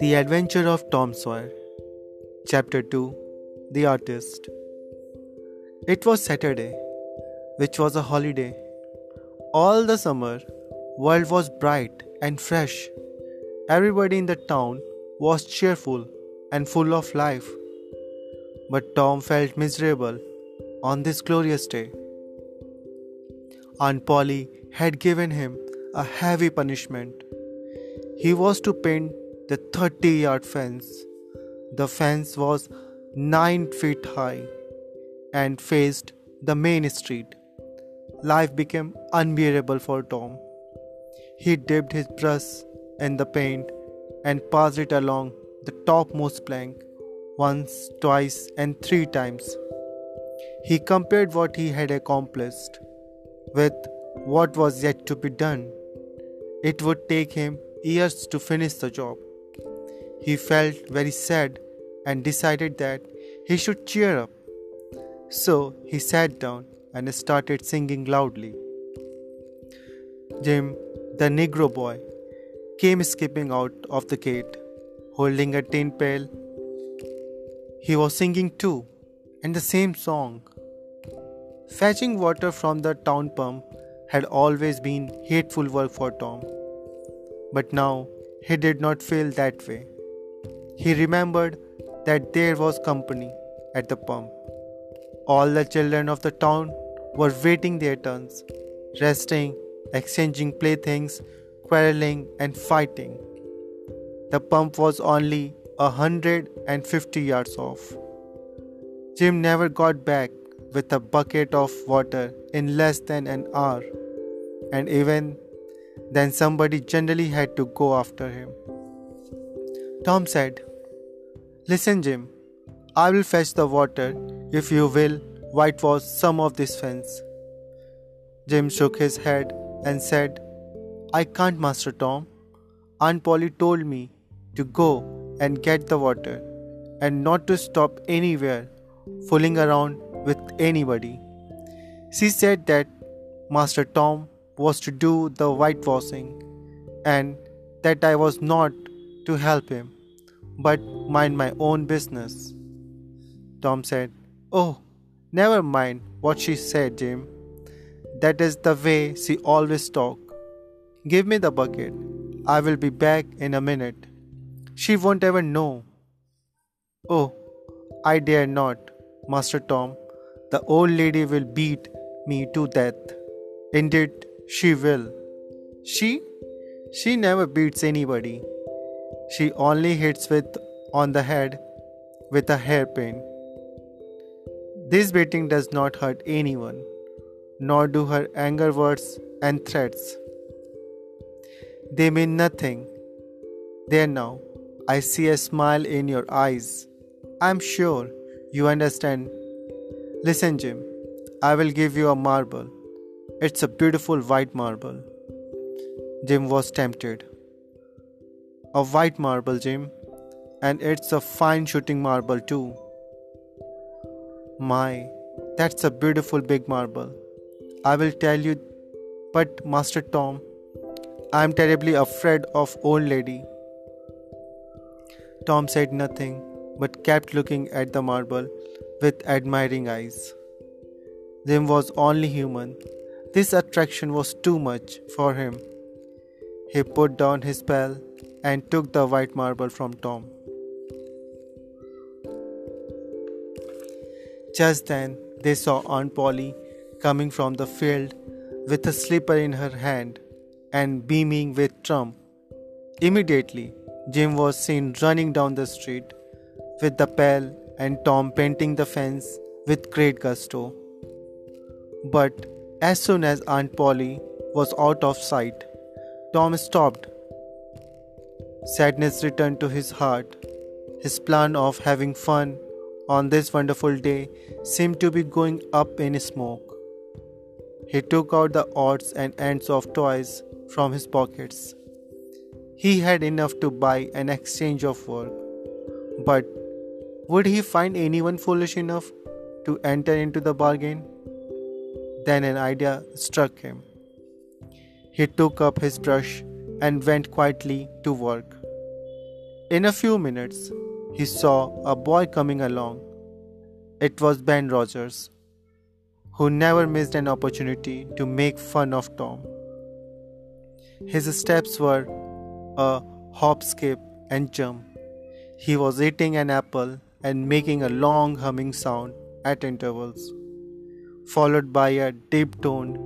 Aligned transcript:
The 0.00 0.14
Adventure 0.14 0.66
of 0.66 0.88
Tom 0.90 1.12
Sawyer, 1.12 1.52
Chapter 2.46 2.80
2 2.80 3.14
The 3.72 3.84
Artist. 3.84 4.48
It 5.86 6.06
was 6.06 6.24
Saturday, 6.24 6.74
which 7.58 7.78
was 7.78 7.96
a 7.96 8.02
holiday. 8.02 8.56
All 9.52 9.84
the 9.84 9.98
summer, 9.98 10.40
world 10.96 11.30
was 11.30 11.50
bright 11.60 12.02
and 12.22 12.40
fresh. 12.40 12.88
Everybody 13.68 14.16
in 14.16 14.24
the 14.24 14.36
town 14.36 14.80
was 15.20 15.44
cheerful 15.44 16.06
and 16.50 16.66
full 16.66 16.94
of 16.94 17.14
life. 17.14 17.46
But 18.70 18.96
Tom 18.96 19.20
felt 19.20 19.58
miserable 19.58 20.18
on 20.82 21.02
this 21.02 21.20
glorious 21.20 21.66
day. 21.66 21.90
Aunt 23.80 24.06
Polly 24.06 24.57
had 24.72 24.98
given 24.98 25.30
him 25.30 25.58
a 25.94 26.04
heavy 26.04 26.50
punishment. 26.50 27.14
He 28.16 28.34
was 28.34 28.60
to 28.62 28.72
paint 28.72 29.12
the 29.48 29.56
30 29.72 30.08
yard 30.08 30.44
fence. 30.44 30.86
The 31.76 31.88
fence 31.88 32.36
was 32.36 32.68
9 33.14 33.72
feet 33.72 34.04
high 34.04 34.42
and 35.32 35.60
faced 35.60 36.12
the 36.42 36.54
main 36.54 36.88
street. 36.90 37.34
Life 38.22 38.54
became 38.54 38.94
unbearable 39.12 39.78
for 39.78 40.02
Tom. 40.02 40.38
He 41.38 41.56
dipped 41.56 41.92
his 41.92 42.08
brush 42.20 42.48
in 42.98 43.16
the 43.16 43.26
paint 43.26 43.70
and 44.24 44.50
passed 44.50 44.78
it 44.78 44.92
along 44.92 45.32
the 45.64 45.72
topmost 45.86 46.44
plank 46.46 46.82
once, 47.38 47.88
twice, 48.00 48.48
and 48.58 48.80
three 48.82 49.06
times. 49.06 49.56
He 50.64 50.78
compared 50.78 51.34
what 51.34 51.54
he 51.54 51.68
had 51.68 51.90
accomplished 51.90 52.80
with 53.54 53.72
what 54.34 54.56
was 54.60 54.82
yet 54.82 55.06
to 55.06 55.16
be 55.16 55.30
done. 55.30 55.60
It 56.62 56.82
would 56.82 57.08
take 57.08 57.32
him 57.32 57.58
years 57.82 58.26
to 58.32 58.38
finish 58.38 58.74
the 58.74 58.90
job. 58.90 59.16
He 60.20 60.36
felt 60.36 60.90
very 60.90 61.10
sad 61.10 61.58
and 62.04 62.24
decided 62.24 62.76
that 62.78 63.00
he 63.46 63.56
should 63.56 63.86
cheer 63.86 64.18
up. 64.18 64.30
So 65.30 65.54
he 65.86 65.98
sat 65.98 66.38
down 66.38 66.66
and 66.92 67.14
started 67.14 67.64
singing 67.64 68.04
loudly. 68.04 68.54
Jim, 70.42 70.76
the 71.18 71.30
Negro 71.38 71.72
boy, 71.72 71.98
came 72.78 73.02
skipping 73.02 73.50
out 73.50 73.72
of 73.88 74.08
the 74.08 74.16
gate, 74.16 74.56
holding 75.14 75.54
a 75.54 75.62
tin 75.62 75.90
pail. 75.90 76.28
He 77.80 77.96
was 77.96 78.16
singing 78.16 78.52
too, 78.58 78.86
and 79.42 79.54
the 79.54 79.66
same 79.72 79.94
song. 79.94 80.42
Fetching 81.80 82.18
water 82.18 82.52
from 82.52 82.80
the 82.80 82.94
town 82.94 83.30
pump 83.34 83.64
had 84.08 84.24
always 84.24 84.80
been 84.80 85.10
hateful 85.24 85.68
work 85.68 85.90
for 85.90 86.10
Tom. 86.12 86.42
But 87.52 87.72
now 87.72 88.08
he 88.42 88.56
did 88.56 88.80
not 88.80 89.02
feel 89.02 89.30
that 89.32 89.66
way. 89.68 89.86
He 90.76 90.94
remembered 90.94 91.58
that 92.06 92.32
there 92.32 92.56
was 92.56 92.80
company 92.84 93.32
at 93.74 93.88
the 93.88 93.96
pump. 93.96 94.30
All 95.26 95.50
the 95.50 95.64
children 95.64 96.08
of 96.08 96.20
the 96.22 96.30
town 96.30 96.70
were 97.14 97.34
waiting 97.44 97.78
their 97.78 97.96
turns, 97.96 98.42
resting, 99.00 99.54
exchanging 99.92 100.52
playthings, 100.58 101.20
quarreling, 101.66 102.26
and 102.40 102.56
fighting. 102.56 103.18
The 104.30 104.40
pump 104.40 104.78
was 104.78 105.00
only 105.00 105.54
a 105.78 105.90
hundred 105.90 106.48
and 106.66 106.86
fifty 106.86 107.20
yards 107.20 107.56
off. 107.56 107.92
Jim 109.16 109.40
never 109.42 109.68
got 109.68 110.04
back 110.04 110.30
with 110.72 110.92
a 110.92 111.00
bucket 111.00 111.54
of 111.54 111.72
water 111.86 112.32
in 112.54 112.76
less 112.76 113.00
than 113.00 113.26
an 113.26 113.46
hour, 113.54 113.82
and 114.72 114.88
even 114.88 115.36
then, 116.12 116.32
somebody 116.32 116.80
generally 116.80 117.28
had 117.28 117.56
to 117.56 117.66
go 117.66 117.94
after 117.94 118.30
him. 118.30 118.50
Tom 120.04 120.26
said, 120.26 120.60
Listen, 121.68 122.02
Jim, 122.02 122.28
I 122.96 123.10
will 123.10 123.22
fetch 123.22 123.54
the 123.54 123.66
water 123.66 124.14
if 124.52 124.70
you 124.72 124.86
will 124.88 125.18
whitewash 125.52 126.02
some 126.02 126.40
of 126.40 126.54
this 126.54 126.78
fence. 126.80 127.20
Jim 128.48 128.68
shook 128.68 128.98
his 128.98 129.16
head 129.16 129.52
and 129.84 130.00
said, 130.00 130.40
I 131.12 131.24
can't, 131.24 131.58
Master 131.58 131.92
Tom. 131.92 132.26
Aunt 133.00 133.22
Polly 133.22 133.50
told 133.50 133.84
me 133.86 134.10
to 134.56 134.64
go 134.64 135.36
and 135.40 135.62
get 135.62 135.86
the 135.86 135.98
water 135.98 136.42
and 137.00 137.22
not 137.22 137.46
to 137.46 137.56
stop 137.56 138.00
anywhere 138.08 138.68
fooling 139.28 139.58
around 139.58 140.00
with 140.24 140.38
anybody. 140.58 141.20
She 142.10 142.30
said 142.30 142.66
that 142.66 142.88
Master 143.50 143.84
Tom 143.84 144.28
was 144.58 144.80
to 144.80 144.90
do 144.90 145.28
the 145.30 145.50
whitewashing 145.52 146.42
and 147.04 147.36
that 147.82 148.04
I 148.04 148.16
was 148.16 148.40
not 148.42 148.72
to 149.26 149.36
help 149.36 149.68
him, 149.68 149.90
but 150.58 150.80
mind 150.80 151.36
my 151.36 151.52
own 151.58 151.86
business. 151.86 152.54
Tom 153.62 153.84
said, 153.84 154.12
Oh, 154.52 154.78
never 155.32 155.62
mind 155.62 156.00
what 156.20 156.40
she 156.40 156.56
said, 156.56 156.98
Jim. 156.98 157.26
That 158.20 158.40
is 158.40 158.56
the 158.56 158.74
way 158.74 159.14
she 159.14 159.36
always 159.38 159.88
talk. 159.90 160.18
Give 161.06 161.26
me 161.26 161.38
the 161.38 161.50
bucket. 161.50 161.92
I 162.46 162.60
will 162.60 162.76
be 162.76 162.90
back 162.90 163.26
in 163.38 163.54
a 163.54 163.60
minute. 163.60 164.06
She 164.74 164.96
won't 164.96 165.22
ever 165.22 165.42
know. 165.42 165.84
Oh, 167.08 167.32
I 168.04 168.18
dare 168.18 168.46
not, 168.46 168.78
Master 169.28 169.60
Tom. 169.60 169.96
The 170.50 170.60
old 170.62 170.90
lady 170.90 171.24
will 171.24 171.44
beat 171.44 171.88
me 172.26 172.46
to 172.54 172.66
death. 172.68 172.94
Indeed, 173.72 174.10
she 174.48 174.74
will. 174.74 175.12
She? 175.84 176.22
She 176.92 177.16
never 177.16 177.46
beats 177.46 177.84
anybody. 177.84 178.42
She 179.36 179.52
only 179.52 179.94
hits 179.94 180.30
with 180.30 180.46
on 180.92 181.12
the 181.12 181.22
head 181.22 181.58
with 182.30 182.48
a 182.48 182.56
hairpin. 182.56 183.22
This 184.88 185.12
beating 185.12 185.48
does 185.48 185.70
not 185.72 185.96
hurt 185.96 186.22
anyone, 186.24 186.82
nor 187.60 187.86
do 187.86 188.06
her 188.06 188.28
anger 188.34 188.72
words 188.72 189.18
and 189.42 189.64
threats. 189.66 190.16
They 191.92 192.08
mean 192.10 192.36
nothing. 192.36 192.86
There 193.88 194.06
now, 194.06 194.40
I 194.88 195.00
see 195.00 195.28
a 195.28 195.36
smile 195.36 195.84
in 195.84 196.08
your 196.08 196.24
eyes. 196.30 196.86
I'm 197.42 197.60
sure 197.60 198.08
you 198.52 198.68
understand. 198.68 199.28
Listen, 200.24 200.56
Jim, 200.56 200.82
I 201.42 201.54
will 201.54 201.70
give 201.70 201.96
you 201.96 202.08
a 202.08 202.16
marble. 202.16 202.77
It's 203.40 203.62
a 203.62 203.68
beautiful 203.68 204.18
white 204.18 204.52
marble. 204.52 204.96
Jim 206.26 206.48
was 206.48 206.72
tempted. 206.72 207.24
A 208.74 208.82
white 208.82 209.16
marble, 209.16 209.60
Jim, 209.60 209.92
and 210.60 210.82
it's 210.82 211.12
a 211.12 211.20
fine 211.20 211.64
shooting 211.64 212.02
marble 212.02 212.40
too. 212.40 212.74
My, 214.58 215.06
that's 215.56 215.84
a 215.84 215.90
beautiful 215.92 216.40
big 216.40 216.66
marble. 216.66 217.14
I 217.84 217.94
will 217.94 218.10
tell 218.10 218.40
you, 218.40 218.60
but 219.32 219.64
Master 219.64 220.02
Tom, 220.02 220.40
I 221.32 221.44
am 221.44 221.52
terribly 221.52 221.94
afraid 221.94 222.44
of 222.56 222.76
old 222.82 223.04
lady. 223.04 223.44
Tom 225.46 225.68
said 225.68 225.92
nothing 225.92 226.42
but 226.80 227.04
kept 227.04 227.34
looking 227.34 227.68
at 227.68 227.92
the 227.92 228.02
marble 228.02 228.48
with 229.00 229.24
admiring 229.28 229.88
eyes. 229.88 230.34
Jim 231.46 231.68
was 231.68 231.92
only 231.96 232.26
human 232.26 232.76
this 233.34 233.52
attraction 233.52 234.12
was 234.12 234.34
too 234.34 234.58
much 234.58 234.98
for 235.14 235.34
him. 235.34 235.58
He 236.72 236.82
put 236.82 237.16
down 237.16 237.42
his 237.42 237.62
pail 237.62 237.96
and 238.44 238.70
took 238.70 238.92
the 238.92 239.06
white 239.06 239.34
marble 239.34 239.68
from 239.68 239.94
Tom. 239.94 240.26
Just 244.54 244.86
then, 244.86 245.16
they 245.42 245.54
saw 245.54 245.82
Aunt 245.86 246.14
Polly 246.14 246.54
coming 247.00 247.30
from 247.30 247.54
the 247.54 247.66
field 247.66 248.14
with 248.66 248.86
a 248.86 248.92
slipper 248.92 249.36
in 249.36 249.52
her 249.52 249.70
hand 249.70 250.18
and 250.72 251.06
beaming 251.06 251.54
with 251.54 251.82
Trump. 251.82 252.16
Immediately, 253.00 253.72
Jim 254.10 254.34
was 254.36 254.58
seen 254.58 254.94
running 255.00 255.32
down 255.32 255.54
the 255.54 255.66
street 255.66 256.12
with 256.82 256.98
the 256.98 257.06
pail 257.06 257.54
and 257.78 257.98
Tom 258.04 258.32
painting 258.32 258.74
the 258.74 258.86
fence 258.86 259.38
with 259.66 259.90
great 259.90 260.18
gusto. 260.18 260.74
But 262.12 262.46
as 262.80 263.00
soon 263.00 263.24
as 263.24 263.40
Aunt 263.42 263.76
Polly 263.76 264.20
was 264.54 264.72
out 264.78 265.02
of 265.02 265.16
sight, 265.16 265.64
Tom 266.32 266.56
stopped. 266.56 267.06
Sadness 268.76 269.24
returned 269.24 269.60
to 269.60 269.68
his 269.68 269.90
heart. 269.90 270.36
His 271.00 271.18
plan 271.18 271.56
of 271.56 271.78
having 271.78 272.14
fun 272.14 272.58
on 273.08 273.30
this 273.30 273.52
wonderful 273.52 273.96
day 273.96 274.28
seemed 274.62 275.00
to 275.00 275.10
be 275.10 275.22
going 275.22 275.62
up 275.72 275.98
in 275.98 276.18
smoke. 276.20 276.76
He 277.88 278.02
took 278.02 278.32
out 278.32 278.52
the 278.52 278.68
odds 278.76 279.12
and 279.12 279.34
ends 279.40 279.70
of 279.70 279.92
toys 279.94 280.42
from 280.70 280.92
his 280.92 281.06
pockets. 281.06 281.74
He 282.76 283.00
had 283.00 283.22
enough 283.22 283.58
to 283.60 283.70
buy 283.70 284.10
an 284.14 284.28
exchange 284.28 284.84
of 284.84 285.08
work. 285.08 285.32
But 286.24 286.44
would 287.28 287.46
he 287.46 287.62
find 287.62 287.96
anyone 287.96 288.38
foolish 288.38 288.76
enough 288.76 289.10
to 289.64 289.78
enter 289.82 290.14
into 290.14 290.40
the 290.40 290.54
bargain? 290.54 291.04
Then 292.28 292.44
an 292.44 292.58
idea 292.58 293.02
struck 293.14 293.58
him. 293.58 293.82
He 295.18 295.26
took 295.26 295.60
up 295.66 295.80
his 295.80 295.98
brush 295.98 296.44
and 296.82 297.02
went 297.10 297.30
quietly 297.30 297.88
to 298.04 298.12
work. 298.12 298.56
In 299.70 299.86
a 299.86 299.92
few 299.92 300.18
minutes, 300.18 300.70
he 301.14 301.24
saw 301.24 301.56
a 301.92 301.96
boy 301.96 302.26
coming 302.26 302.60
along. 302.60 303.00
It 304.00 304.20
was 304.20 304.42
Ben 304.42 304.68
Rogers, 304.68 305.30
who 306.34 306.50
never 306.50 306.86
missed 306.86 307.14
an 307.14 307.28
opportunity 307.28 308.06
to 308.18 308.26
make 308.26 308.58
fun 308.58 308.92
of 308.92 309.10
Tom. 309.16 309.40
His 311.06 311.34
steps 311.40 311.80
were 311.80 312.04
a 312.76 313.02
hop, 313.32 313.62
skip, 313.62 313.98
and 314.28 314.52
jump. 314.52 314.84
He 315.56 315.78
was 315.78 316.02
eating 316.02 316.36
an 316.36 316.50
apple 316.50 316.98
and 317.22 317.48
making 317.48 317.82
a 317.82 317.88
long 317.88 318.36
humming 318.36 318.74
sound 318.74 319.14
at 319.46 319.64
intervals, 319.64 320.32
followed 321.34 321.72
by 321.72 321.88
a 321.90 322.12
deep 322.34 322.60
toned 322.62 322.98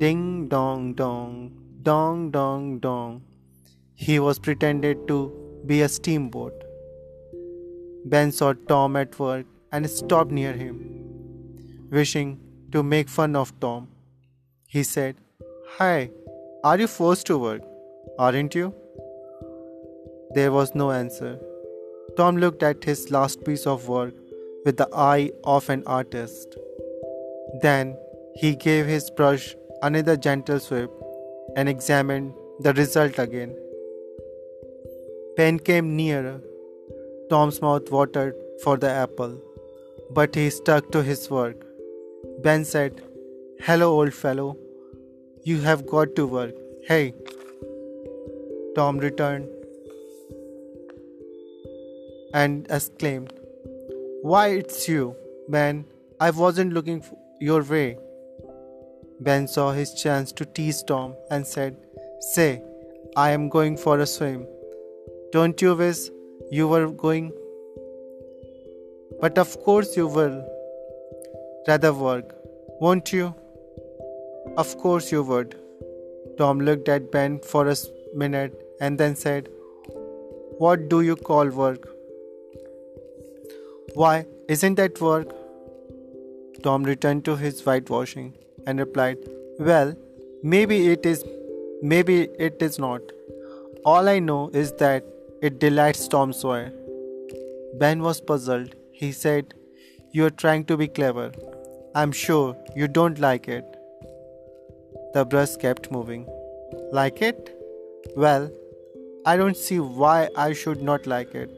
ding 0.00 0.48
dong 0.48 0.94
dong, 0.94 1.52
dong 1.82 2.30
dong 2.30 2.78
dong. 2.78 3.22
He 3.94 4.18
was 4.18 4.38
pretended 4.38 5.06
to 5.08 5.18
be 5.66 5.82
a 5.82 5.88
steamboat. 5.88 6.64
Ben 8.04 8.32
saw 8.32 8.54
Tom 8.68 8.96
at 8.96 9.18
work 9.18 9.46
and 9.72 9.88
stopped 9.88 10.30
near 10.30 10.52
him, 10.52 10.78
wishing 11.90 12.40
to 12.72 12.82
make 12.82 13.08
fun 13.08 13.36
of 13.36 13.52
Tom. 13.60 13.88
He 14.66 14.82
said, 14.82 15.16
Hi, 15.78 16.10
are 16.64 16.78
you 16.78 16.86
forced 16.86 17.26
to 17.26 17.38
work? 17.38 17.62
Aren't 18.18 18.54
you? 18.54 18.74
There 20.34 20.52
was 20.52 20.74
no 20.74 20.90
answer. 20.92 21.38
Tom 22.16 22.36
looked 22.36 22.62
at 22.62 22.84
his 22.84 23.10
last 23.10 23.44
piece 23.44 23.66
of 23.66 23.88
work 23.88 24.14
with 24.64 24.76
the 24.76 24.88
eye 24.94 25.30
of 25.44 25.68
an 25.68 25.82
artist. 25.86 26.56
Then 27.62 27.96
he 28.34 28.54
gave 28.54 28.86
his 28.86 29.10
brush 29.10 29.54
another 29.82 30.16
gentle 30.16 30.60
sweep 30.60 30.90
and 31.56 31.68
examined 31.68 32.34
the 32.60 32.72
result 32.74 33.18
again. 33.18 33.56
Ben 35.36 35.58
came 35.58 35.96
nearer. 35.96 36.40
Tom's 37.28 37.60
mouth 37.62 37.90
watered 37.90 38.34
for 38.62 38.76
the 38.76 38.90
apple, 38.90 39.40
but 40.10 40.34
he 40.34 40.50
stuck 40.50 40.90
to 40.92 41.02
his 41.02 41.30
work. 41.30 41.64
Ben 42.42 42.64
said, 42.64 43.02
Hello, 43.60 43.92
old 43.92 44.14
fellow. 44.14 44.56
You 45.44 45.60
have 45.60 45.86
got 45.86 46.16
to 46.16 46.26
work. 46.26 46.54
Hey. 46.84 47.14
Tom 48.74 48.98
returned 48.98 49.48
and 52.32 52.66
exclaimed, 52.70 53.32
Why, 54.22 54.48
it's 54.48 54.88
you, 54.88 55.16
Ben. 55.48 55.84
I 56.20 56.30
wasn't 56.30 56.72
looking 56.72 57.02
your 57.40 57.62
way. 57.62 57.98
Ben 59.18 59.48
saw 59.48 59.72
his 59.72 59.94
chance 59.94 60.32
to 60.32 60.44
tease 60.44 60.82
Tom 60.82 61.14
and 61.30 61.46
said, 61.46 61.76
Say, 62.20 62.62
I 63.16 63.30
am 63.30 63.48
going 63.48 63.76
for 63.76 63.98
a 63.98 64.06
swim. 64.06 64.46
Don't 65.32 65.60
you 65.62 65.74
wish 65.74 65.98
you 66.50 66.68
were 66.68 66.88
going? 66.88 67.32
But 69.20 69.38
of 69.38 69.58
course 69.62 69.96
you 69.96 70.06
will. 70.06 70.46
Rather 71.66 71.92
work, 71.92 72.34
won't 72.80 73.12
you? 73.12 73.34
Of 74.56 74.76
course 74.78 75.10
you 75.10 75.22
would. 75.22 75.56
Tom 76.36 76.60
looked 76.60 76.88
at 76.88 77.10
Ben 77.10 77.38
for 77.40 77.68
a 77.68 77.76
minute 78.14 78.62
and 78.80 78.98
then 78.98 79.16
said, 79.16 79.48
What 80.58 80.88
do 80.88 81.00
you 81.00 81.16
call 81.16 81.48
work? 81.48 81.88
Why, 83.94 84.26
isn't 84.48 84.74
that 84.76 85.00
work? 85.00 85.39
Tom 86.62 86.84
returned 86.84 87.24
to 87.24 87.36
his 87.36 87.62
whitewashing 87.62 88.34
and 88.66 88.78
replied, 88.78 89.18
Well, 89.58 89.94
maybe 90.42 90.88
it 90.88 91.06
is, 91.06 91.24
maybe 91.82 92.28
it 92.38 92.60
is 92.60 92.78
not. 92.78 93.00
All 93.84 94.08
I 94.08 94.18
know 94.18 94.50
is 94.52 94.72
that 94.72 95.04
it 95.40 95.58
delights 95.58 96.06
Tom 96.08 96.32
Sawyer. 96.32 96.72
Ben 97.78 98.02
was 98.02 98.20
puzzled. 98.20 98.74
He 98.92 99.12
said, 99.12 99.54
You're 100.12 100.30
trying 100.30 100.64
to 100.66 100.76
be 100.76 100.88
clever. 100.88 101.32
I'm 101.94 102.12
sure 102.12 102.56
you 102.76 102.88
don't 102.88 103.18
like 103.18 103.48
it. 103.48 103.64
The 105.14 105.24
brush 105.24 105.56
kept 105.56 105.90
moving. 105.90 106.26
Like 106.92 107.22
it? 107.22 107.56
Well, 108.16 108.50
I 109.24 109.36
don't 109.36 109.56
see 109.56 109.80
why 109.80 110.28
I 110.36 110.52
should 110.52 110.82
not 110.82 111.06
like 111.06 111.34
it. 111.34 111.50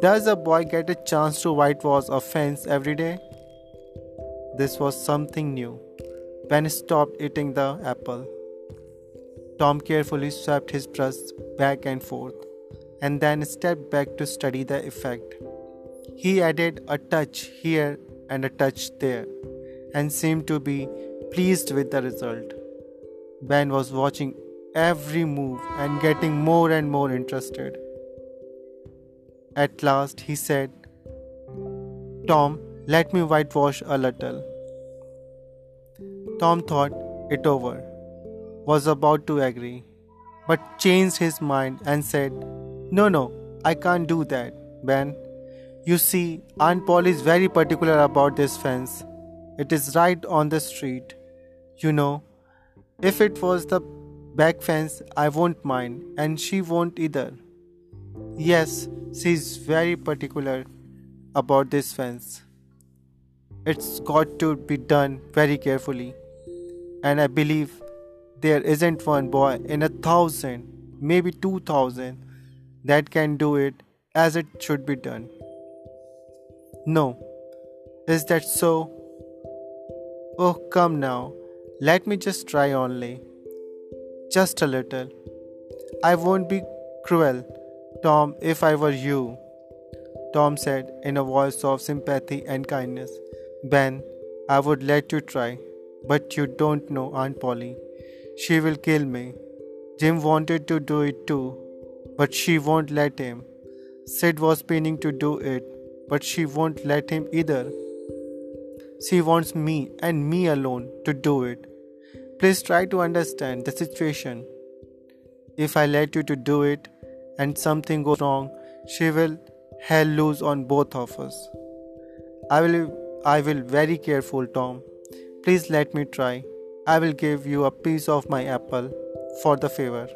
Does 0.00 0.26
a 0.26 0.36
boy 0.36 0.64
get 0.64 0.88
a 0.88 0.94
chance 0.94 1.42
to 1.42 1.52
whitewash 1.52 2.04
a 2.08 2.20
fence 2.20 2.66
every 2.66 2.94
day? 2.94 3.18
This 4.60 4.78
was 4.78 4.94
something 5.02 5.54
new. 5.54 5.80
Ben 6.50 6.68
stopped 6.68 7.16
eating 7.18 7.54
the 7.54 7.80
apple. 7.82 8.26
Tom 9.58 9.80
carefully 9.80 10.28
swept 10.30 10.70
his 10.70 10.86
brush 10.86 11.20
back 11.56 11.86
and 11.86 12.02
forth 12.02 12.34
and 13.00 13.22
then 13.22 13.42
stepped 13.46 13.90
back 13.90 14.18
to 14.18 14.26
study 14.26 14.62
the 14.64 14.86
effect. 14.86 15.36
He 16.14 16.42
added 16.42 16.84
a 16.88 16.98
touch 16.98 17.40
here 17.62 17.98
and 18.28 18.44
a 18.44 18.50
touch 18.50 18.90
there 18.98 19.24
and 19.94 20.12
seemed 20.12 20.46
to 20.48 20.60
be 20.60 20.86
pleased 21.32 21.72
with 21.72 21.90
the 21.90 22.02
result. 22.02 22.52
Ben 23.40 23.70
was 23.70 23.90
watching 23.92 24.34
every 24.74 25.24
move 25.24 25.58
and 25.78 26.02
getting 26.02 26.38
more 26.52 26.70
and 26.70 26.90
more 26.90 27.10
interested. 27.10 27.78
At 29.56 29.82
last 29.82 30.20
he 30.20 30.34
said, 30.34 30.70
Tom, 32.28 32.60
let 32.86 33.14
me 33.14 33.22
whitewash 33.22 33.82
a 33.86 33.96
little. 33.96 34.49
Tom 36.40 36.62
thought 36.62 36.92
it 37.30 37.46
over, 37.46 37.82
was 38.66 38.86
about 38.86 39.26
to 39.26 39.40
agree, 39.40 39.84
but 40.48 40.78
changed 40.78 41.18
his 41.18 41.40
mind 41.40 41.80
and 41.84 42.04
said, 42.04 42.32
No, 42.90 43.08
no, 43.08 43.32
I 43.64 43.74
can't 43.74 44.08
do 44.08 44.24
that, 44.24 44.54
Ben. 44.86 45.14
You 45.84 45.98
see, 45.98 46.40
Aunt 46.58 46.86
Polly 46.86 47.10
is 47.10 47.20
very 47.20 47.48
particular 47.48 47.98
about 48.00 48.36
this 48.36 48.56
fence. 48.56 49.04
It 49.58 49.72
is 49.72 49.94
right 49.94 50.24
on 50.26 50.48
the 50.48 50.60
street. 50.60 51.14
You 51.78 51.92
know, 51.92 52.22
if 53.02 53.20
it 53.20 53.40
was 53.42 53.66
the 53.66 53.80
back 54.34 54.62
fence, 54.62 55.02
I 55.16 55.28
won't 55.28 55.64
mind, 55.64 56.04
and 56.18 56.40
she 56.40 56.62
won't 56.62 56.98
either. 56.98 57.32
Yes, 58.36 58.88
she's 59.12 59.56
very 59.58 59.96
particular 59.96 60.64
about 61.34 61.70
this 61.70 61.92
fence. 61.92 62.42
It's 63.66 64.00
got 64.00 64.38
to 64.38 64.56
be 64.56 64.78
done 64.78 65.20
very 65.32 65.58
carefully, 65.58 66.14
and 67.02 67.20
I 67.20 67.26
believe 67.26 67.80
there 68.40 68.60
isn't 68.60 69.06
one 69.06 69.28
boy 69.28 69.60
in 69.64 69.82
a 69.82 69.88
thousand, 69.88 70.66
maybe 71.00 71.32
two 71.32 71.60
thousand, 71.60 72.24
that 72.84 73.10
can 73.10 73.36
do 73.36 73.56
it 73.56 73.74
as 74.14 74.36
it 74.36 74.46
should 74.60 74.86
be 74.86 74.96
done. 74.96 75.28
No, 76.86 77.18
is 78.08 78.24
that 78.26 78.44
so? 78.44 78.90
Oh, 80.38 80.54
come 80.72 80.98
now, 80.98 81.32
let 81.80 82.06
me 82.06 82.16
just 82.16 82.46
try 82.48 82.72
only. 82.72 83.20
Just 84.32 84.62
a 84.62 84.66
little. 84.66 85.08
I 86.02 86.14
won't 86.14 86.48
be 86.48 86.62
cruel 87.04 87.44
Tom, 88.02 88.34
if 88.40 88.62
I 88.62 88.74
were 88.76 88.92
you, 88.92 89.36
Tom 90.32 90.56
said 90.56 90.90
in 91.02 91.18
a 91.18 91.24
voice 91.24 91.62
of 91.64 91.82
sympathy 91.82 92.46
and 92.46 92.66
kindness. 92.66 93.10
Ben, 93.64 94.02
I 94.48 94.60
would 94.60 94.82
let 94.82 95.12
you 95.12 95.20
try, 95.20 95.58
but 96.08 96.36
you 96.36 96.46
don't 96.46 96.90
know 96.90 97.12
Aunt 97.12 97.40
Polly. 97.40 97.76
She 98.36 98.60
will 98.60 98.76
kill 98.76 99.04
me. 99.04 99.34
Jim 99.98 100.22
wanted 100.22 100.66
to 100.68 100.80
do 100.80 101.00
it 101.02 101.26
too, 101.26 101.56
but 102.16 102.32
she 102.34 102.58
won't 102.58 102.90
let 102.90 103.18
him. 103.18 103.44
Sid 104.06 104.40
was 104.40 104.62
pinning 104.62 104.98
to 104.98 105.12
do 105.12 105.38
it, 105.38 105.64
but 106.08 106.24
she 106.24 106.46
won't 106.46 106.84
let 106.84 107.10
him 107.10 107.26
either. 107.32 107.70
She 109.08 109.20
wants 109.20 109.54
me 109.54 109.90
and 110.02 110.28
me 110.28 110.46
alone 110.46 110.90
to 111.04 111.12
do 111.12 111.44
it. 111.44 111.66
Please 112.38 112.62
try 112.62 112.86
to 112.86 113.00
understand 113.00 113.64
the 113.64 113.72
situation. 113.72 114.44
If 115.56 115.76
I 115.76 115.86
let 115.86 116.14
you 116.14 116.22
to 116.22 116.36
do 116.36 116.62
it, 116.62 116.88
and 117.38 117.56
something 117.56 118.02
goes 118.02 118.20
wrong, 118.20 118.50
she 118.86 119.10
will 119.10 119.38
hell 119.82 120.06
loose 120.06 120.42
on 120.42 120.64
both 120.64 120.94
of 120.94 121.18
us. 121.18 121.48
I 122.50 122.60
will 122.60 123.22
I 123.24 123.40
will 123.40 123.62
very 123.62 123.96
careful, 123.98 124.46
Tom. 124.46 124.82
Please 125.42 125.70
let 125.70 125.94
me 125.94 126.04
try. 126.04 126.44
I 126.86 126.98
will 126.98 127.12
give 127.12 127.46
you 127.46 127.64
a 127.64 127.70
piece 127.70 128.08
of 128.08 128.28
my 128.28 128.44
apple 128.44 128.90
for 129.42 129.56
the 129.56 129.70
favor. 129.70 130.06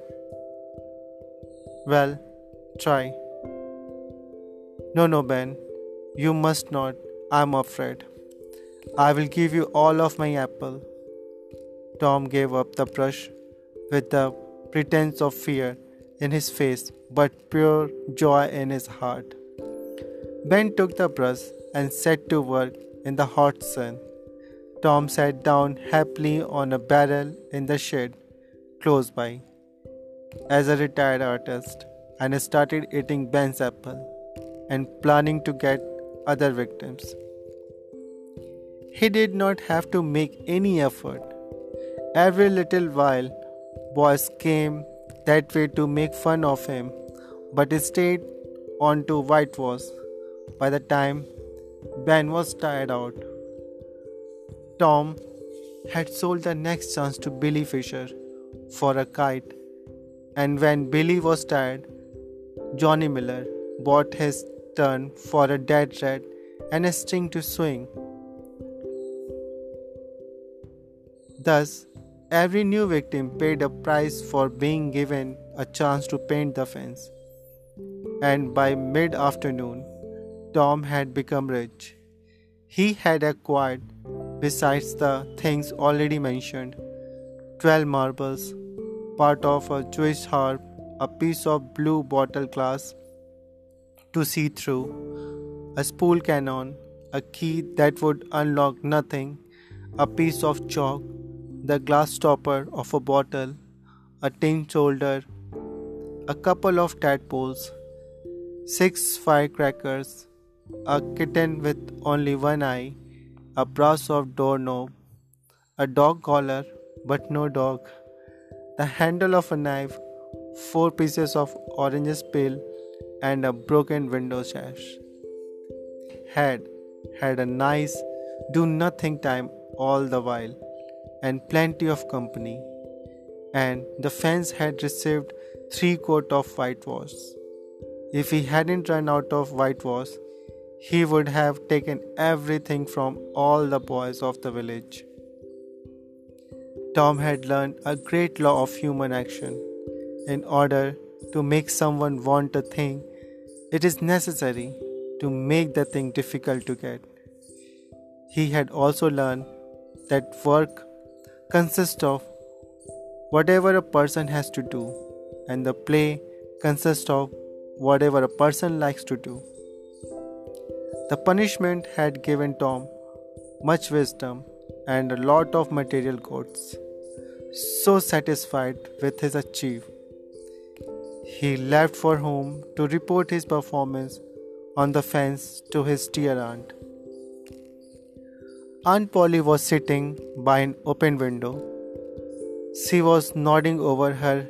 Well, 1.87 2.19
try. 2.78 3.12
No, 4.95 5.07
no, 5.07 5.23
Ben. 5.23 5.57
You 6.14 6.35
must 6.35 6.71
not. 6.71 6.95
I'm 7.33 7.54
afraid. 7.54 8.04
I 8.99 9.12
will 9.14 9.26
give 9.26 9.54
you 9.54 9.64
all 9.83 10.02
of 10.02 10.19
my 10.19 10.35
apple. 10.35 10.83
Tom 12.00 12.26
gave 12.26 12.52
up 12.52 12.76
the 12.76 12.85
brush 12.85 13.31
with 13.90 14.11
the 14.11 14.31
pretense 14.73 15.23
of 15.23 15.33
fear 15.33 15.78
in 16.21 16.31
his 16.33 16.50
face, 16.50 16.90
but 17.11 17.50
pure 17.50 17.90
joy 18.14 18.49
in 18.49 18.69
his 18.69 18.87
heart. 18.87 19.35
Ben 20.45 20.76
took 20.76 20.97
the 20.97 21.09
brush 21.09 21.40
and 21.75 21.90
set 21.93 22.28
to 22.28 22.43
work 22.43 22.75
in 23.07 23.16
the 23.16 23.25
hot 23.25 23.62
sun. 23.62 23.99
Tom 24.84 25.08
sat 25.08 25.42
down 25.42 25.76
happily 25.90 26.42
on 26.42 26.74
a 26.74 26.78
barrel 26.78 27.34
in 27.52 27.64
the 27.64 27.78
shed 27.78 28.16
close 28.82 29.10
by 29.10 29.40
as 30.50 30.68
a 30.68 30.76
retired 30.76 31.22
artist 31.22 31.86
and 32.20 32.40
started 32.46 32.86
eating 32.92 33.30
Ben's 33.30 33.62
apple 33.62 34.02
and 34.68 34.86
planning 35.02 35.42
to 35.44 35.54
get 35.54 35.80
other 36.26 36.50
victims. 36.50 37.14
He 38.92 39.08
did 39.08 39.34
not 39.34 39.60
have 39.60 39.90
to 39.92 40.02
make 40.02 40.38
any 40.46 40.82
effort. 40.82 41.22
Every 42.14 42.50
little 42.50 42.88
while, 43.00 43.30
boys 43.94 44.30
came 44.38 44.84
that 45.24 45.54
way 45.54 45.66
to 45.68 45.86
make 45.86 46.14
fun 46.14 46.44
of 46.44 46.66
him, 46.66 46.92
but 47.54 47.72
he 47.72 47.78
stayed 47.78 48.20
on 48.80 49.06
to 49.06 49.20
whitewash. 49.20 49.86
By 50.58 50.68
the 50.68 50.80
time 50.80 51.24
Ben 52.04 52.30
was 52.30 52.52
tired 52.52 52.90
out, 52.90 53.14
Tom 54.78 55.16
had 55.93 56.09
sold 56.09 56.43
the 56.43 56.54
next 56.54 56.95
chance 56.95 57.19
to 57.19 57.31
Billy 57.31 57.64
Fisher 57.64 58.09
for 58.78 58.97
a 58.99 59.07
kite, 59.07 59.54
and 60.37 60.61
when 60.61 60.90
Billy 60.90 61.21
was 61.21 61.45
tired, 61.45 61.87
Johnny 62.76 63.09
Miller 63.09 63.47
bought 63.81 64.14
his 64.14 64.45
turn 64.76 65.11
for 65.31 65.45
a 65.45 65.59
dead 65.59 66.02
rat 66.02 66.23
and 66.73 66.87
a 66.87 66.93
string 66.93 67.28
to 67.31 67.43
swing. 67.43 67.87
Thus, 71.38 71.87
every 72.31 72.64
new 72.64 72.87
victim 72.87 73.31
paid 73.38 73.62
a 73.62 73.69
price 73.69 74.21
for 74.31 74.49
being 74.49 74.90
given 74.90 75.37
a 75.57 75.64
chance 75.64 76.07
to 76.09 76.19
paint 76.19 76.54
the 76.57 76.66
fence. 76.66 77.11
And 78.23 78.54
by 78.54 78.75
mid 78.75 79.14
afternoon, 79.14 79.85
Tom 80.54 80.83
had 80.83 81.12
become 81.14 81.47
rich. 81.49 81.97
He 82.66 82.95
had 82.95 83.23
acquired, 83.23 83.83
besides 84.40 84.94
the 84.94 85.26
things 85.36 85.72
already 85.72 86.18
mentioned, 86.18 86.76
12 87.58 87.86
marbles, 87.86 88.54
part 89.16 89.44
of 89.44 89.70
a 89.70 89.84
Jewish 89.84 90.24
harp, 90.24 90.60
a 91.00 91.08
piece 91.08 91.46
of 91.46 91.74
blue 91.74 92.02
bottle 92.02 92.46
glass 92.46 92.94
to 94.12 94.24
see 94.24 94.48
through, 94.48 95.74
a 95.76 95.84
spool 95.84 96.20
cannon, 96.20 96.76
a 97.12 97.20
key 97.20 97.62
that 97.76 98.00
would 98.02 98.26
unlock 98.32 98.82
nothing, 98.82 99.38
a 99.98 100.06
piece 100.06 100.42
of 100.42 100.68
chalk, 100.68 101.02
the 101.64 101.78
glass 101.78 102.10
stopper 102.10 102.68
of 102.72 102.92
a 102.94 103.00
bottle, 103.00 103.54
a 104.22 104.30
tin 104.30 104.68
solder, 104.68 105.24
a 106.28 106.34
couple 106.34 106.80
of 106.80 106.98
tadpoles, 107.00 107.70
six 108.66 109.16
firecrackers, 109.16 110.26
a 110.86 111.00
kitten 111.16 111.58
with 111.58 112.00
only 112.02 112.34
one 112.34 112.62
eye, 112.62 112.94
a 113.56 113.64
brass 113.64 114.11
of 114.11 114.34
doorknob, 114.34 114.90
a 115.78 115.87
dog 115.87 116.23
collar 116.23 116.64
but 117.06 117.30
no 117.30 117.49
dog, 117.49 117.88
the 118.78 118.84
handle 118.84 119.37
of 119.37 119.52
a 119.52 119.56
knife, 119.56 119.96
four 120.73 120.90
pieces 120.90 121.37
of 121.37 121.54
orange 121.76 122.23
peel, 122.32 122.61
and 123.23 123.44
a 123.44 123.52
broken 123.52 124.11
window 124.11 124.42
sash. 124.42 124.82
Had 126.32 126.66
had 127.20 127.38
a 127.38 127.46
nice 127.46 127.96
do 128.52 128.66
nothing 128.66 129.20
time 129.20 129.49
all 129.78 130.04
the 130.04 130.20
while 130.20 130.54
and 131.23 131.49
plenty 131.49 131.87
of 131.87 132.08
company, 132.08 132.61
and 133.54 133.84
the 134.00 134.11
fence 134.11 134.50
had 134.50 134.82
received 134.82 135.32
three 135.73 135.96
coat 135.96 136.32
of 136.32 136.46
whitewash. 136.58 137.14
If 138.12 138.30
he 138.30 138.42
hadn't 138.42 138.88
run 138.88 139.08
out 139.08 139.32
of 139.32 139.52
whitewash, 139.52 140.08
he 140.86 141.02
would 141.10 141.28
have 141.34 141.58
taken 141.68 142.00
everything 142.18 142.86
from 142.94 143.16
all 143.34 143.66
the 143.66 143.80
boys 143.90 144.20
of 144.20 144.40
the 144.42 144.50
village. 144.50 145.02
Tom 146.94 147.18
had 147.18 147.46
learned 147.46 147.78
a 147.86 147.96
great 147.96 148.38
law 148.38 148.62
of 148.62 148.74
human 148.74 149.14
action. 149.20 149.54
In 150.26 150.44
order 150.44 150.94
to 151.32 151.42
make 151.42 151.70
someone 151.70 152.22
want 152.22 152.54
a 152.54 152.60
thing, 152.60 153.02
it 153.72 153.82
is 153.82 154.02
necessary 154.02 154.74
to 155.20 155.30
make 155.30 155.72
the 155.72 155.86
thing 155.86 156.10
difficult 156.10 156.66
to 156.66 156.74
get. 156.74 157.00
He 158.36 158.50
had 158.50 158.68
also 158.68 159.08
learned 159.08 159.46
that 160.10 160.36
work 160.44 160.84
consists 161.50 162.02
of 162.02 162.22
whatever 163.30 163.74
a 163.74 163.82
person 163.96 164.28
has 164.28 164.50
to 164.50 164.62
do, 164.76 164.84
and 165.48 165.64
the 165.64 165.72
play 165.72 166.20
consists 166.60 167.08
of 167.08 167.30
whatever 167.78 168.22
a 168.22 168.28
person 168.44 168.78
likes 168.78 169.04
to 169.04 169.16
do. 169.16 169.42
The 171.11 171.16
punishment 171.16 171.87
had 171.96 172.23
given 172.23 172.56
Tom 172.58 172.88
much 173.62 173.90
wisdom 173.90 174.44
and 174.87 175.12
a 175.12 175.16
lot 175.16 175.54
of 175.54 175.70
material 175.70 176.16
goods. 176.16 176.76
So 177.82 177.99
satisfied 177.99 178.78
with 179.02 179.20
his 179.20 179.34
achieve, 179.34 179.84
he 181.26 181.56
left 181.56 181.94
for 181.94 182.16
home 182.16 182.62
to 182.76 182.87
report 182.88 183.30
his 183.30 183.44
performance 183.44 184.18
on 184.76 184.92
the 184.92 185.02
fence 185.02 185.62
to 185.73 185.84
his 185.84 186.08
dear 186.08 186.38
aunt. 186.38 186.73
Aunt 188.87 189.12
Polly 189.12 189.40
was 189.40 189.62
sitting 189.62 190.18
by 190.38 190.58
an 190.61 190.75
open 190.87 191.18
window. 191.18 191.52
She 192.87 193.02
was 193.02 193.34
nodding 193.37 193.78
over 193.78 194.12
her 194.14 194.49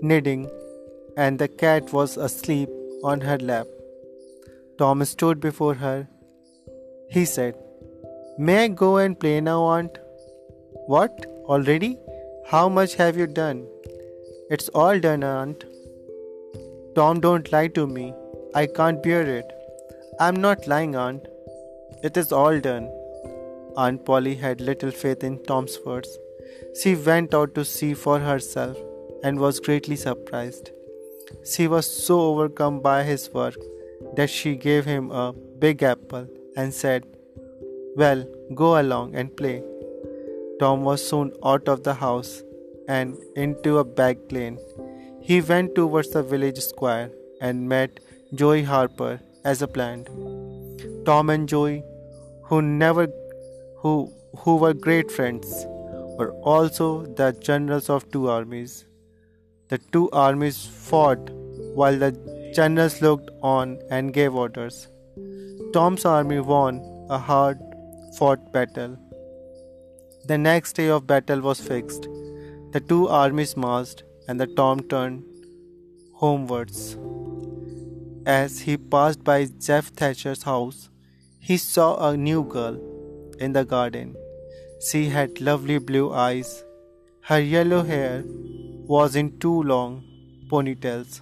knitting, 0.00 0.50
and 1.16 1.38
the 1.38 1.48
cat 1.48 1.92
was 1.92 2.16
asleep 2.16 2.68
on 3.04 3.20
her 3.20 3.38
lap. 3.38 3.66
Tom 4.82 5.04
stood 5.04 5.38
before 5.38 5.74
her. 5.74 6.08
He 7.08 7.24
said, 7.24 7.54
May 8.36 8.64
I 8.64 8.68
go 8.68 8.96
and 8.96 9.18
play 9.18 9.40
now, 9.40 9.62
Aunt? 9.62 9.98
What? 10.86 11.26
Already? 11.44 12.00
How 12.48 12.68
much 12.68 12.94
have 12.96 13.16
you 13.16 13.28
done? 13.28 13.64
It's 14.50 14.68
all 14.70 14.98
done, 14.98 15.22
Aunt. 15.22 15.64
Tom, 16.96 17.20
don't 17.20 17.52
lie 17.52 17.68
to 17.68 17.86
me. 17.86 18.12
I 18.56 18.66
can't 18.66 19.00
bear 19.04 19.22
it. 19.22 19.52
I'm 20.18 20.40
not 20.46 20.66
lying, 20.66 20.96
Aunt. 20.96 21.28
It 22.02 22.16
is 22.16 22.32
all 22.32 22.58
done. 22.58 22.90
Aunt 23.76 24.04
Polly 24.04 24.34
had 24.34 24.60
little 24.60 24.90
faith 24.90 25.22
in 25.22 25.44
Tom's 25.44 25.78
words. 25.86 26.18
She 26.82 26.96
went 26.96 27.34
out 27.34 27.54
to 27.54 27.64
see 27.64 27.94
for 27.94 28.18
herself 28.18 28.76
and 29.22 29.38
was 29.38 29.60
greatly 29.60 29.94
surprised. 29.94 30.72
She 31.44 31.68
was 31.68 31.86
so 31.86 32.20
overcome 32.20 32.80
by 32.80 33.04
his 33.04 33.32
work 33.32 33.54
that 34.16 34.30
she 34.30 34.56
gave 34.56 34.84
him 34.84 35.10
a 35.10 35.32
big 35.32 35.82
apple 35.82 36.26
and 36.56 36.72
said, 36.72 37.04
Well, 37.96 38.24
go 38.54 38.80
along 38.80 39.14
and 39.14 39.36
play. 39.36 39.62
Tom 40.60 40.84
was 40.84 41.06
soon 41.06 41.32
out 41.44 41.68
of 41.68 41.82
the 41.82 41.94
house 41.94 42.42
and 42.88 43.16
into 43.36 43.78
a 43.78 43.84
back 43.84 44.18
lane. 44.30 44.58
He 45.20 45.40
went 45.40 45.74
towards 45.74 46.10
the 46.10 46.22
village 46.22 46.58
square 46.58 47.10
and 47.40 47.68
met 47.68 48.00
Joey 48.34 48.62
Harper 48.62 49.20
as 49.44 49.62
a 49.62 49.68
planned. 49.68 50.08
Tom 51.04 51.30
and 51.30 51.48
Joey, 51.48 51.82
who 52.44 52.62
never 52.62 53.08
who, 53.78 54.12
who 54.38 54.56
were 54.56 54.74
great 54.74 55.10
friends, 55.10 55.66
were 56.18 56.32
also 56.42 57.06
the 57.06 57.32
generals 57.40 57.90
of 57.90 58.10
two 58.10 58.28
armies. 58.28 58.84
The 59.68 59.78
two 59.78 60.10
armies 60.10 60.64
fought 60.66 61.30
while 61.74 61.98
the 61.98 62.12
generals 62.52 63.00
looked 63.02 63.30
on 63.42 63.78
and 63.90 64.12
gave 64.12 64.34
orders. 64.34 64.88
Tom's 65.72 66.04
army 66.04 66.40
won 66.40 66.80
a 67.08 67.18
hard 67.18 67.58
fought 68.18 68.52
battle. 68.52 68.98
The 70.26 70.38
next 70.38 70.74
day 70.74 70.88
of 70.88 71.06
battle 71.06 71.40
was 71.40 71.60
fixed. 71.60 72.08
The 72.72 72.80
two 72.80 73.08
armies 73.08 73.56
marched 73.56 74.02
and 74.28 74.40
the 74.40 74.46
Tom 74.46 74.80
turned 74.80 75.24
homewards. 76.14 76.96
As 78.24 78.60
he 78.60 78.76
passed 78.76 79.24
by 79.24 79.46
Jeff 79.46 79.88
Thatcher's 79.88 80.44
house, 80.44 80.88
he 81.40 81.56
saw 81.56 82.08
a 82.08 82.16
new 82.16 82.44
girl 82.44 82.76
in 83.40 83.52
the 83.52 83.64
garden. 83.64 84.14
She 84.88 85.08
had 85.08 85.40
lovely 85.40 85.78
blue 85.78 86.12
eyes. 86.12 86.62
Her 87.22 87.40
yellow 87.40 87.82
hair 87.82 88.22
was 88.94 89.16
in 89.16 89.38
two 89.38 89.62
long 89.62 90.04
ponytails, 90.50 91.20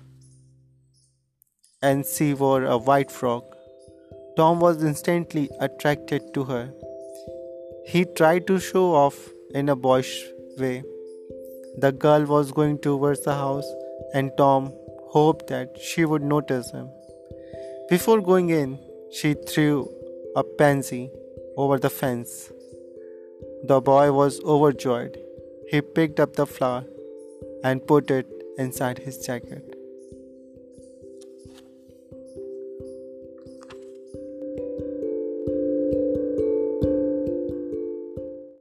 and 1.82 2.04
she 2.04 2.34
wore 2.34 2.64
a 2.64 2.76
white 2.76 3.10
frock. 3.10 3.56
Tom 4.36 4.60
was 4.60 4.82
instantly 4.82 5.48
attracted 5.60 6.34
to 6.34 6.44
her. 6.44 6.72
He 7.86 8.04
tried 8.04 8.46
to 8.48 8.58
show 8.60 8.94
off 8.94 9.16
in 9.54 9.68
a 9.68 9.76
boyish 9.76 10.24
way. 10.58 10.82
The 11.78 11.92
girl 11.92 12.24
was 12.26 12.52
going 12.52 12.78
towards 12.78 13.24
the 13.24 13.34
house, 13.34 13.66
and 14.14 14.30
Tom 14.36 14.72
hoped 15.08 15.46
that 15.48 15.78
she 15.78 16.04
would 16.04 16.22
notice 16.22 16.70
him. 16.70 16.88
Before 17.88 18.20
going 18.20 18.50
in, 18.50 18.78
she 19.10 19.34
threw 19.34 19.88
a 20.36 20.44
pansy 20.44 21.10
over 21.56 21.78
the 21.78 21.90
fence. 21.90 22.52
The 23.64 23.80
boy 23.80 24.12
was 24.12 24.40
overjoyed. 24.44 25.18
He 25.70 25.80
picked 25.80 26.20
up 26.20 26.34
the 26.34 26.46
flower 26.46 26.84
and 27.64 27.86
put 27.86 28.10
it 28.10 28.26
inside 28.58 28.98
his 28.98 29.18
jacket. 29.18 29.69